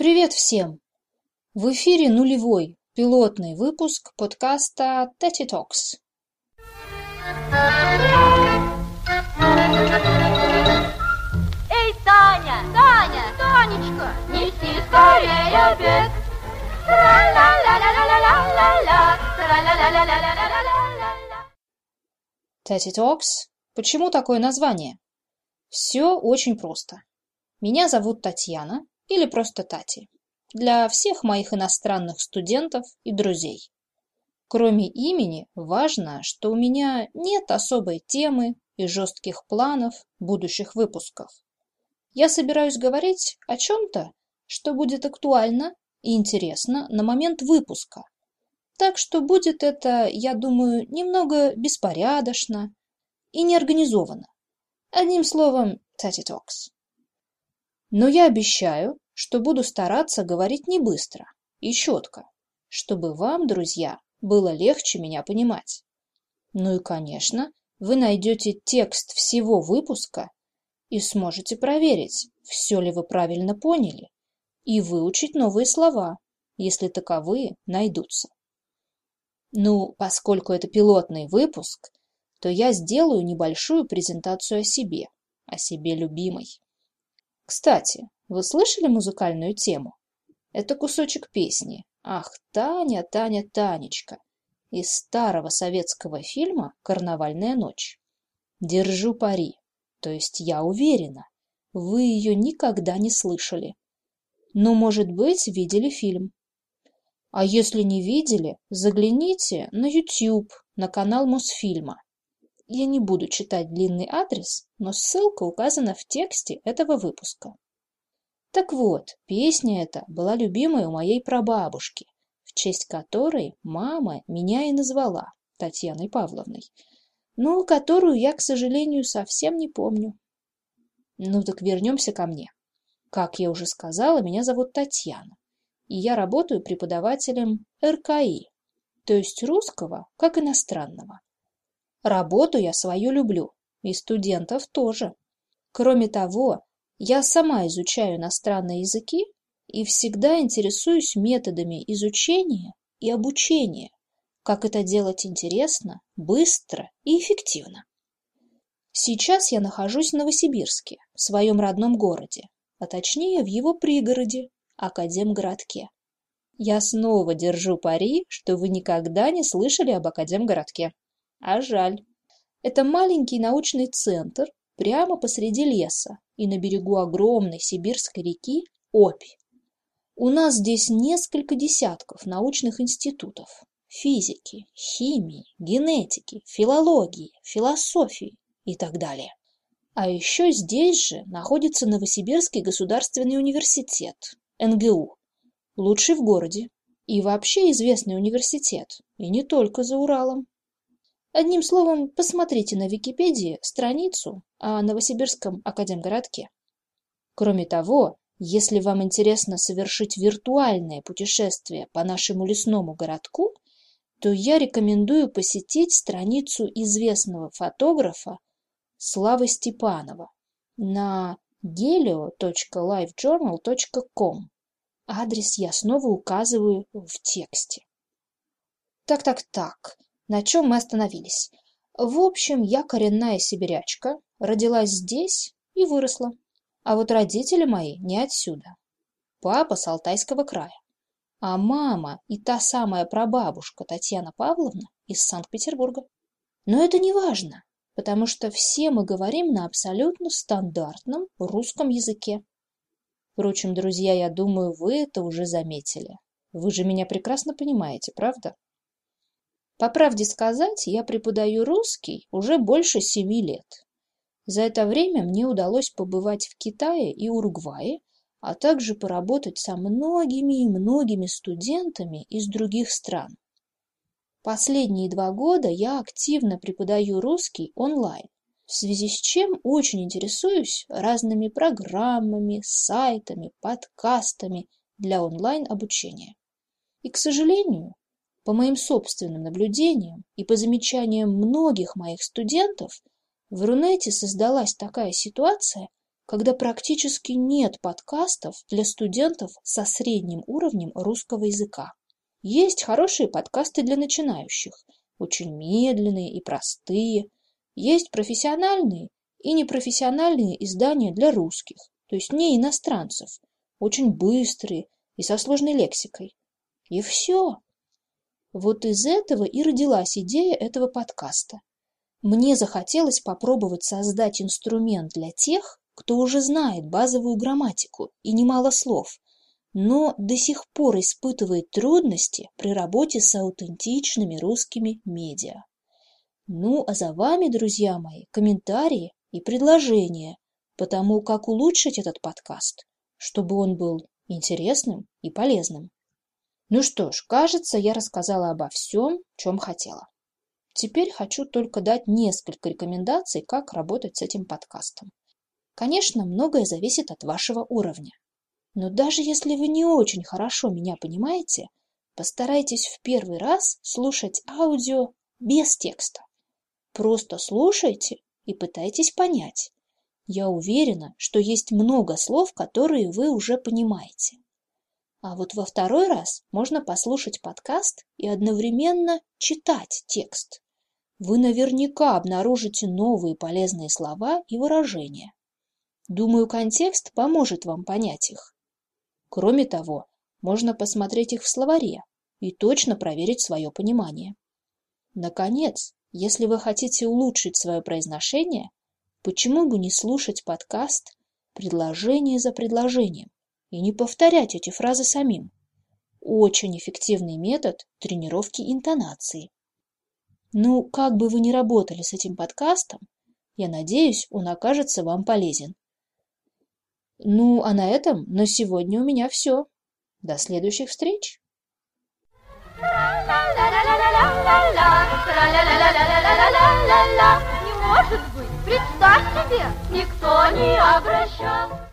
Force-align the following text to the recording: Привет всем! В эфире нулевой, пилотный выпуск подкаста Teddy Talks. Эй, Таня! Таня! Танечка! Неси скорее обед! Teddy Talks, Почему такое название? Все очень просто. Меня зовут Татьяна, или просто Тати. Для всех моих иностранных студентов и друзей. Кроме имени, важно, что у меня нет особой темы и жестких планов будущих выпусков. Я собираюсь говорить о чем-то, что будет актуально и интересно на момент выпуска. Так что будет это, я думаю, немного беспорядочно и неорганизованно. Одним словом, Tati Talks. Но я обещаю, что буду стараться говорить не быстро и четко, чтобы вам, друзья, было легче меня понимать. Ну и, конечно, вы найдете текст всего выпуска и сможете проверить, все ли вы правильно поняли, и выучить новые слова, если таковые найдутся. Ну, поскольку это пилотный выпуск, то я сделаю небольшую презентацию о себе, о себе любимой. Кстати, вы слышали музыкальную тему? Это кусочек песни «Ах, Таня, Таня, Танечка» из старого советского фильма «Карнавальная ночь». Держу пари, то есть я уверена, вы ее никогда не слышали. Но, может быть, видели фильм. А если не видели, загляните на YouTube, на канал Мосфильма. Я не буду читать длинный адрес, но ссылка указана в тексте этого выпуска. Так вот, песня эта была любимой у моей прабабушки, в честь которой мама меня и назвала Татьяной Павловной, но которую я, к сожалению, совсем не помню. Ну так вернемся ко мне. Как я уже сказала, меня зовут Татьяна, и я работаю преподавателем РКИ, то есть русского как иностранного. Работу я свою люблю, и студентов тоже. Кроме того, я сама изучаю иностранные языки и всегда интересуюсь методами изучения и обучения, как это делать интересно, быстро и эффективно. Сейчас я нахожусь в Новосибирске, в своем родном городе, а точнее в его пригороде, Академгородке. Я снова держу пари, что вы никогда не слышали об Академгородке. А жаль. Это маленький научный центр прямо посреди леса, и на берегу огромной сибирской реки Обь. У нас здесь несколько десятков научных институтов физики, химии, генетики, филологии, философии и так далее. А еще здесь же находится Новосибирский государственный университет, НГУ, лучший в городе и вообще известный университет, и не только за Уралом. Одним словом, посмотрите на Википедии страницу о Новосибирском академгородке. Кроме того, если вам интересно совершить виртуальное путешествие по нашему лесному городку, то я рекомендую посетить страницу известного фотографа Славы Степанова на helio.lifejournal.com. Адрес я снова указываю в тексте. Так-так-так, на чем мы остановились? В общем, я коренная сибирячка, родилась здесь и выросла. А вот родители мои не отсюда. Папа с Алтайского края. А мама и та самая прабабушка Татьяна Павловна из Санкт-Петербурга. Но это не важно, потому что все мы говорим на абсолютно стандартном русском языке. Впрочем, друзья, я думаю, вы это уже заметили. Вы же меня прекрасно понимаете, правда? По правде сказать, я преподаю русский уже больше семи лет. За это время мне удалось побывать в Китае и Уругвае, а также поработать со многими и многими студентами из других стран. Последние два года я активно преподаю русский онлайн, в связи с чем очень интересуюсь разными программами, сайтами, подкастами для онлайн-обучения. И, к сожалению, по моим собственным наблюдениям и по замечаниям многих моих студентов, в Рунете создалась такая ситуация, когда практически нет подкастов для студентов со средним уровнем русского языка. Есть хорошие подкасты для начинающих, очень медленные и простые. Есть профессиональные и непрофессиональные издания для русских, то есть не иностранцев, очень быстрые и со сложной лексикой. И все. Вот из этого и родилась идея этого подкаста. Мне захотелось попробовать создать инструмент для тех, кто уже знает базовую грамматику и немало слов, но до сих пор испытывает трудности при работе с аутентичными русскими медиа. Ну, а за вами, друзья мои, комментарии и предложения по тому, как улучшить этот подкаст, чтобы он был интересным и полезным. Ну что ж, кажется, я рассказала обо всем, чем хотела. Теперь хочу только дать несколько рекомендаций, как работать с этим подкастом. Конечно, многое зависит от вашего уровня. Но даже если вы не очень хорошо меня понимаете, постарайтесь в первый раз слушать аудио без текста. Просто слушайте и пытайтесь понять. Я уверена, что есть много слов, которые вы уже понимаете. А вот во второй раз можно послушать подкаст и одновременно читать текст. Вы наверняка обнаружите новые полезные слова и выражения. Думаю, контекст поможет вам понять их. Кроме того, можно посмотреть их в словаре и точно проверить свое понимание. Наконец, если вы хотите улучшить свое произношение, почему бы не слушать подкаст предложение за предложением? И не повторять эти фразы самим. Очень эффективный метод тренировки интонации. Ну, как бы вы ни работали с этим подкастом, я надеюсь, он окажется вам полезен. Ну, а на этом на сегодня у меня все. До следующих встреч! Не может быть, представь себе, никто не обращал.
Привет 0.00 0.32
всем! 0.32 0.80
В 1.52 1.70
эфире 1.72 2.08
нулевой, 2.08 2.78
пилотный 2.94 3.54
выпуск 3.54 4.14
подкаста 4.16 5.10
Teddy 5.20 5.44
Talks. 5.46 5.96
Эй, 11.68 11.92
Таня! 12.02 12.64
Таня! 12.72 13.24
Танечка! 13.36 14.14
Неси 14.30 14.80
скорее 14.88 15.60
обед! 15.68 16.10
Teddy 22.66 22.90
Talks, 22.94 23.50
Почему 23.74 24.08
такое 24.08 24.38
название? 24.38 24.96
Все 25.68 26.16
очень 26.18 26.56
просто. 26.56 27.02
Меня 27.60 27.90
зовут 27.90 28.22
Татьяна, 28.22 28.86
или 29.10 29.26
просто 29.26 29.64
Тати. 29.64 30.08
Для 30.54 30.88
всех 30.88 31.24
моих 31.24 31.52
иностранных 31.52 32.20
студентов 32.20 32.86
и 33.04 33.12
друзей. 33.12 33.70
Кроме 34.48 34.88
имени, 34.88 35.46
важно, 35.54 36.22
что 36.22 36.50
у 36.50 36.56
меня 36.56 37.08
нет 37.12 37.50
особой 37.50 38.02
темы 38.06 38.54
и 38.76 38.86
жестких 38.86 39.44
планов 39.46 39.94
будущих 40.20 40.74
выпусков. 40.74 41.30
Я 42.14 42.28
собираюсь 42.28 42.78
говорить 42.78 43.36
о 43.46 43.56
чем-то, 43.56 44.12
что 44.46 44.74
будет 44.74 45.04
актуально 45.04 45.74
и 46.02 46.16
интересно 46.16 46.88
на 46.88 47.02
момент 47.02 47.42
выпуска. 47.42 48.02
Так 48.78 48.96
что 48.96 49.20
будет 49.20 49.62
это, 49.62 50.08
я 50.10 50.34
думаю, 50.34 50.86
немного 50.88 51.54
беспорядочно 51.56 52.72
и 53.32 53.42
неорганизованно. 53.42 54.26
Одним 54.92 55.24
словом, 55.24 55.80
Tati 56.02 56.24
Talks. 56.28 56.70
Но 57.90 58.06
я 58.06 58.26
обещаю, 58.26 58.99
что 59.14 59.40
буду 59.40 59.62
стараться 59.62 60.24
говорить 60.24 60.66
не 60.66 60.78
быстро 60.78 61.26
и 61.60 61.72
четко, 61.72 62.24
чтобы 62.68 63.14
вам, 63.14 63.46
друзья, 63.46 63.98
было 64.20 64.52
легче 64.52 64.98
меня 64.98 65.22
понимать. 65.22 65.82
Ну 66.52 66.76
и, 66.76 66.82
конечно, 66.82 67.52
вы 67.78 67.96
найдете 67.96 68.60
текст 68.64 69.12
всего 69.12 69.60
выпуска 69.60 70.30
и 70.88 71.00
сможете 71.00 71.56
проверить, 71.56 72.28
все 72.42 72.80
ли 72.80 72.92
вы 72.92 73.04
правильно 73.04 73.54
поняли, 73.54 74.10
и 74.64 74.80
выучить 74.80 75.34
новые 75.34 75.66
слова, 75.66 76.18
если 76.56 76.88
таковые 76.88 77.56
найдутся. 77.66 78.28
Ну, 79.52 79.94
поскольку 79.98 80.52
это 80.52 80.68
пилотный 80.68 81.26
выпуск, 81.26 81.90
то 82.40 82.48
я 82.48 82.72
сделаю 82.72 83.24
небольшую 83.24 83.86
презентацию 83.86 84.60
о 84.60 84.64
себе, 84.64 85.08
о 85.46 85.58
себе 85.58 85.94
любимой. 85.94 86.46
Кстати, 87.46 88.08
вы 88.30 88.44
слышали 88.44 88.86
музыкальную 88.86 89.56
тему? 89.56 89.96
Это 90.52 90.76
кусочек 90.76 91.30
песни 91.32 91.84
«Ах, 92.04 92.30
Таня, 92.52 93.02
Таня, 93.02 93.44
Танечка» 93.52 94.18
из 94.70 94.92
старого 94.92 95.48
советского 95.48 96.22
фильма 96.22 96.72
«Карнавальная 96.82 97.56
ночь». 97.56 97.98
Держу 98.60 99.14
пари, 99.14 99.56
то 99.98 100.10
есть 100.10 100.38
я 100.38 100.62
уверена, 100.62 101.28
вы 101.72 102.02
ее 102.02 102.36
никогда 102.36 102.98
не 102.98 103.10
слышали. 103.10 103.74
Но, 104.54 104.74
может 104.74 105.10
быть, 105.10 105.48
видели 105.48 105.90
фильм. 105.90 106.30
А 107.32 107.44
если 107.44 107.82
не 107.82 108.00
видели, 108.00 108.58
загляните 108.68 109.68
на 109.72 109.86
YouTube, 109.86 110.52
на 110.76 110.86
канал 110.86 111.26
Мосфильма. 111.26 112.00
Я 112.68 112.86
не 112.86 113.00
буду 113.00 113.26
читать 113.26 113.74
длинный 113.74 114.06
адрес, 114.08 114.68
но 114.78 114.92
ссылка 114.92 115.42
указана 115.42 115.94
в 115.94 116.04
тексте 116.04 116.60
этого 116.62 116.96
выпуска. 116.96 117.56
Так 118.52 118.72
вот, 118.72 119.16
песня 119.26 119.82
эта 119.82 120.04
была 120.08 120.34
любимой 120.34 120.86
у 120.86 120.90
моей 120.90 121.22
прабабушки, 121.22 122.06
в 122.42 122.52
честь 122.54 122.86
которой 122.86 123.54
мама 123.62 124.22
меня 124.26 124.64
и 124.64 124.72
назвала 124.72 125.32
Татьяной 125.58 126.08
Павловной, 126.08 126.62
но 127.36 127.62
которую 127.64 128.18
я, 128.18 128.32
к 128.32 128.40
сожалению, 128.40 129.04
совсем 129.04 129.56
не 129.56 129.68
помню. 129.68 130.14
Ну 131.16 131.42
так 131.42 131.62
вернемся 131.62 132.12
ко 132.12 132.26
мне. 132.26 132.50
Как 133.10 133.38
я 133.38 133.50
уже 133.50 133.66
сказала, 133.66 134.20
меня 134.20 134.42
зовут 134.42 134.72
Татьяна, 134.72 135.36
и 135.86 135.96
я 135.96 136.16
работаю 136.16 136.62
преподавателем 136.62 137.66
РКИ, 137.84 138.48
то 139.04 139.14
есть 139.14 139.42
русского 139.44 140.06
как 140.16 140.38
иностранного. 140.38 141.20
Работу 142.02 142.58
я 142.58 142.72
свою 142.72 143.10
люблю, 143.10 143.52
и 143.82 143.92
студентов 143.92 144.66
тоже. 144.68 145.14
Кроме 145.72 146.08
того, 146.08 146.64
я 147.02 147.22
сама 147.22 147.66
изучаю 147.66 148.16
иностранные 148.16 148.80
языки 148.80 149.24
и 149.68 149.84
всегда 149.84 150.38
интересуюсь 150.38 151.16
методами 151.16 151.82
изучения 151.86 152.74
и 152.98 153.10
обучения, 153.10 153.88
как 154.42 154.66
это 154.66 154.82
делать 154.82 155.24
интересно, 155.24 156.02
быстро 156.16 156.90
и 157.04 157.18
эффективно. 157.18 157.84
Сейчас 158.92 159.50
я 159.50 159.60
нахожусь 159.60 160.10
в 160.10 160.16
Новосибирске, 160.18 160.98
в 161.14 161.22
своем 161.22 161.58
родном 161.58 161.96
городе, 161.96 162.42
а 162.78 162.86
точнее 162.86 163.42
в 163.42 163.46
его 163.46 163.72
пригороде, 163.72 164.50
Академгородке. 164.76 165.88
Я 166.58 166.82
снова 166.82 167.34
держу 167.34 167.78
пари, 167.78 168.26
что 168.28 168.58
вы 168.58 168.68
никогда 168.68 169.30
не 169.30 169.42
слышали 169.42 169.92
об 169.92 170.06
Академгородке. 170.06 170.92
А 171.40 171.62
жаль. 171.62 172.04
Это 172.62 172.84
маленький 172.84 173.38
научный 173.38 173.86
центр 173.86 174.44
прямо 174.80 175.18
посреди 175.18 175.66
леса, 175.66 176.20
и 176.36 176.46
на 176.46 176.56
берегу 176.56 176.96
огромной 176.96 177.60
сибирской 177.60 178.22
реки 178.22 178.64
Обь. 178.92 179.36
У 180.16 180.30
нас 180.30 180.54
здесь 180.54 180.88
несколько 180.88 181.54
десятков 181.54 182.24
научных 182.24 182.80
институтов 182.80 183.62
физики, 183.88 184.64
химии, 184.74 185.44
генетики, 185.58 186.40
филологии, 186.46 187.32
философии 187.42 188.36
и 188.64 188.74
так 188.74 188.98
далее. 188.98 189.34
А 189.92 190.08
еще 190.08 190.50
здесь 190.50 191.08
же 191.08 191.24
находится 191.26 191.86
Новосибирский 191.86 192.62
государственный 192.62 193.36
университет, 193.36 194.16
НГУ, 194.58 195.16
лучший 195.76 196.14
в 196.14 196.22
городе 196.22 196.68
и 197.04 197.20
вообще 197.20 197.70
известный 197.72 198.16
университет, 198.16 198.88
и 199.18 199.28
не 199.28 199.42
только 199.42 199.82
за 199.82 199.98
Уралом. 199.98 200.46
Одним 201.32 201.62
словом, 201.62 202.08
посмотрите 202.08 202.76
на 202.76 202.88
Википедии 202.88 203.58
страницу 203.62 204.42
о 204.58 204.82
Новосибирском 204.82 205.62
академгородке. 205.64 206.50
Кроме 207.34 207.66
того, 207.66 208.16
если 208.40 208.80
вам 208.80 209.00
интересно 209.02 209.56
совершить 209.56 210.16
виртуальное 210.16 211.02
путешествие 211.02 211.86
по 211.92 212.02
нашему 212.02 212.46
лесному 212.46 212.94
городку, 212.94 213.54
то 214.20 214.32
я 214.32 214.58
рекомендую 214.58 215.30
посетить 215.30 215.92
страницу 215.92 216.66
известного 216.74 217.50
фотографа 217.50 218.38
Славы 218.96 219.46
Степанова 219.46 220.32
на 220.76 221.38
helio.lifejournal.com. 221.64 224.48
Адрес 225.06 225.58
я 225.58 225.70
снова 225.72 226.08
указываю 226.08 226.86
в 226.92 227.22
тексте. 227.22 227.86
Так-так-так, 229.04 229.96
на 230.30 230.44
чем 230.44 230.68
мы 230.68 230.76
остановились? 230.76 231.50
В 231.98 232.20
общем, 232.20 232.62
я 232.62 232.84
коренная 232.84 233.40
сибирячка, 233.40 234.20
родилась 234.38 234.90
здесь 234.90 235.56
и 235.74 235.84
выросла. 235.84 236.30
А 236.84 236.94
вот 236.94 237.10
родители 237.10 237.64
мои 237.64 237.98
не 237.98 238.22
отсюда. 238.22 238.76
Папа 239.40 239.74
с 239.74 239.88
Алтайского 239.88 240.44
края. 240.44 240.70
А 241.40 241.58
мама 241.58 242.20
и 242.28 242.38
та 242.38 242.60
самая 242.60 243.06
прабабушка 243.06 243.84
Татьяна 243.84 244.30
Павловна 244.36 244.88
из 245.08 245.20
Санкт-Петербурга. 245.24 246.02
Но 246.64 246.80
это 246.80 247.00
не 247.00 247.12
важно, 247.12 247.64
потому 247.96 248.26
что 248.26 248.52
все 248.52 248.92
мы 248.92 249.04
говорим 249.04 249.52
на 249.52 249.64
абсолютно 249.64 250.30
стандартном 250.30 251.26
русском 251.40 251.88
языке. 251.88 252.44
Впрочем, 253.32 253.74
друзья, 253.74 254.12
я 254.12 254.30
думаю, 254.30 254.74
вы 254.78 254.98
это 254.98 255.22
уже 255.22 255.44
заметили. 255.44 256.18
Вы 256.52 256.70
же 256.70 256.84
меня 256.84 257.04
прекрасно 257.04 257.52
понимаете, 257.52 258.12
правда? 258.14 258.54
По 259.80 259.88
правде 259.88 260.26
сказать, 260.26 260.86
я 260.86 261.02
преподаю 261.02 261.64
русский 261.64 262.28
уже 262.30 262.58
больше 262.58 263.00
семи 263.00 263.40
лет. 263.40 263.86
За 264.44 264.60
это 264.60 264.86
время 264.86 265.22
мне 265.22 265.46
удалось 265.46 265.88
побывать 265.88 266.48
в 266.48 266.58
Китае 266.58 267.10
и 267.14 267.30
Уругвае, 267.30 268.00
а 268.42 268.54
также 268.54 268.94
поработать 268.94 269.56
со 269.56 269.78
многими 269.78 270.64
и 270.64 270.68
многими 270.68 271.24
студентами 271.24 272.24
из 272.24 272.46
других 272.46 272.90
стран. 272.90 273.38
Последние 274.42 275.08
два 275.08 275.32
года 275.32 275.68
я 275.68 275.98
активно 275.98 276.58
преподаю 276.58 277.22
русский 277.22 277.72
онлайн, 277.74 278.26
в 278.66 278.74
связи 278.74 279.08
с 279.08 279.18
чем 279.18 279.60
очень 279.62 280.04
интересуюсь 280.04 280.84
разными 280.90 281.48
программами, 281.48 282.60
сайтами, 282.62 283.52
подкастами 283.62 284.68
для 284.98 285.24
онлайн-обучения. 285.24 286.34
И, 287.00 287.08
к 287.08 287.16
сожалению, 287.16 287.94
по 288.44 288.52
моим 288.52 288.76
собственным 288.76 289.42
наблюдениям 289.42 290.24
и 290.36 290.44
по 290.44 290.56
замечаниям 290.56 291.30
многих 291.30 291.96
моих 291.96 292.22
студентов, 292.22 293.02
в 293.50 293.64
Рунете 293.64 294.10
создалась 294.12 294.74
такая 294.74 295.12
ситуация, 295.12 295.88
когда 296.26 296.54
практически 296.54 297.32
нет 297.32 297.80
подкастов 297.80 298.54
для 298.70 298.84
студентов 298.84 299.50
со 299.64 299.84
средним 299.84 300.42
уровнем 300.46 300.92
русского 300.94 301.44
языка. 301.44 301.92
Есть 302.42 302.84
хорошие 302.84 303.28
подкасты 303.28 303.82
для 303.82 303.96
начинающих, 303.96 304.72
очень 305.18 305.54
медленные 305.54 306.32
и 306.32 306.40
простые. 306.40 307.24
Есть 307.74 308.10
профессиональные 308.10 309.08
и 309.42 309.52
непрофессиональные 309.52 310.62
издания 310.64 311.12
для 311.12 311.32
русских, 311.32 311.78
то 312.06 312.14
есть 312.14 312.32
не 312.32 312.56
иностранцев, 312.56 313.40
очень 313.78 314.12
быстрые 314.12 314.86
и 315.16 315.22
со 315.22 315.36
сложной 315.36 315.72
лексикой. 315.72 316.34
И 316.88 317.02
все. 317.02 317.56
Вот 318.52 318.84
из 318.84 319.06
этого 319.06 319.44
и 319.44 319.62
родилась 319.62 320.18
идея 320.18 320.54
этого 320.54 320.88
подкаста. 320.88 321.60
Мне 322.22 322.56
захотелось 322.56 323.20
попробовать 323.20 323.84
создать 323.84 324.42
инструмент 324.42 325.12
для 325.14 325.30
тех, 325.30 325.80
кто 325.94 326.16
уже 326.16 326.40
знает 326.40 326.86
базовую 326.86 327.36
грамматику 327.36 328.10
и 328.22 328.32
немало 328.32 328.70
слов, 328.70 329.20
но 329.72 330.14
до 330.18 330.36
сих 330.36 330.64
пор 330.72 330.98
испытывает 330.98 331.70
трудности 331.70 332.50
при 332.56 332.72
работе 332.72 333.20
с 333.20 333.34
аутентичными 333.34 334.36
русскими 334.36 335.00
медиа. 335.04 335.64
Ну, 336.46 336.84
а 336.86 336.94
за 336.94 337.12
вами, 337.12 337.48
друзья 337.48 337.98
мои, 337.98 338.24
комментарии 338.32 339.12
и 339.30 339.40
предложения 339.40 340.36
по 340.76 340.86
тому, 340.86 341.22
как 341.22 341.46
улучшить 341.46 341.98
этот 341.98 342.20
подкаст, 342.20 342.86
чтобы 343.16 343.56
он 343.56 343.76
был 343.76 344.08
интересным 344.26 345.06
и 345.22 345.30
полезным. 345.30 345.90
Ну 346.70 346.84
что 346.84 347.10
ж, 347.10 347.24
кажется, 347.28 347.78
я 347.78 347.92
рассказала 347.92 348.50
обо 348.50 348.68
всем, 348.68 349.18
чем 349.36 349.58
хотела. 349.58 350.06
Теперь 350.72 351.10
хочу 351.10 351.44
только 351.44 351.80
дать 351.80 352.06
несколько 352.06 352.68
рекомендаций, 352.68 353.42
как 353.42 353.72
работать 353.72 354.16
с 354.16 354.22
этим 354.22 354.44
подкастом. 354.44 355.10
Конечно, 355.74 356.24
многое 356.24 356.64
зависит 356.64 357.10
от 357.10 357.24
вашего 357.24 357.66
уровня. 357.68 358.12
Но 358.74 358.88
даже 358.88 359.22
если 359.22 359.56
вы 359.56 359.66
не 359.66 359.84
очень 359.84 360.22
хорошо 360.22 360.70
меня 360.70 360.94
понимаете, 361.00 361.66
постарайтесь 362.14 362.86
в 362.86 363.00
первый 363.02 363.38
раз 363.38 363.78
слушать 363.82 364.40
аудио 364.48 365.08
без 365.40 365.76
текста. 365.76 366.20
Просто 366.92 367.38
слушайте 367.38 368.18
и 368.44 368.54
пытайтесь 368.54 369.10
понять. 369.10 369.72
Я 370.28 370.48
уверена, 370.48 371.14
что 371.16 371.40
есть 371.40 371.72
много 371.72 372.16
слов, 372.16 372.52
которые 372.52 373.10
вы 373.10 373.28
уже 373.28 373.58
понимаете. 373.58 374.36
А 375.22 375.36
вот 375.36 375.52
во 375.52 375.66
второй 375.66 376.08
раз 376.08 376.44
можно 376.50 376.82
послушать 376.82 377.42
подкаст 377.42 378.06
и 378.16 378.26
одновременно 378.26 379.20
читать 379.36 380.02
текст. 380.06 380.62
Вы 381.18 381.36
наверняка 381.36 382.16
обнаружите 382.16 382.86
новые 382.86 383.36
полезные 383.36 383.90
слова 383.90 384.42
и 384.48 384.56
выражения. 384.56 385.34
Думаю, 386.08 386.46
контекст 386.46 387.12
поможет 387.12 387.66
вам 387.66 387.84
понять 387.84 388.30
их. 388.30 388.54
Кроме 389.28 389.66
того, 389.66 390.06
можно 390.40 390.72
посмотреть 390.72 391.34
их 391.34 391.42
в 391.42 391.48
словаре 391.48 392.02
и 392.40 392.50
точно 392.50 392.96
проверить 392.96 393.42
свое 393.42 393.70
понимание. 393.70 394.34
Наконец, 395.12 395.92
если 396.12 396.46
вы 396.46 396.58
хотите 396.58 397.06
улучшить 397.06 397.58
свое 397.58 397.82
произношение, 397.82 398.70
почему 399.22 399.68
бы 399.68 399.78
не 399.78 399.90
слушать 399.90 400.44
подкаст 400.44 401.14
предложение 401.52 402.38
за 402.38 402.52
предложением? 402.52 403.28
И 403.70 403.80
не 403.80 403.92
повторять 403.92 404.54
эти 404.54 404.70
фразы 404.70 405.04
самим. 405.04 405.50
Очень 406.20 406.76
эффективный 406.76 407.36
метод 407.36 407.86
тренировки 407.98 408.60
интонации. 408.60 409.50
Ну, 410.52 410.82
как 410.84 411.16
бы 411.16 411.28
вы 411.28 411.40
ни 411.40 411.52
работали 411.52 412.02
с 412.02 412.12
этим 412.12 412.36
подкастом, 412.36 413.00
я 413.56 413.68
надеюсь, 413.68 414.26
он 414.30 414.48
окажется 414.48 415.04
вам 415.04 415.24
полезен. 415.24 415.74
Ну, 417.18 417.62
а 417.62 417.74
на 417.74 417.90
этом 417.90 418.24
на 418.26 418.46
сегодня 418.46 419.00
у 419.00 419.04
меня 419.04 419.28
все. 419.28 419.66
До 420.22 420.38
следующих 420.38 420.88
встреч! 420.88 421.40
Не 427.64 427.74
может 427.86 428.20
быть, 428.34 428.64
представь 428.64 429.24
себе, 429.34 429.64
никто 429.90 430.50
не 430.52 430.78
обращал. 430.78 431.89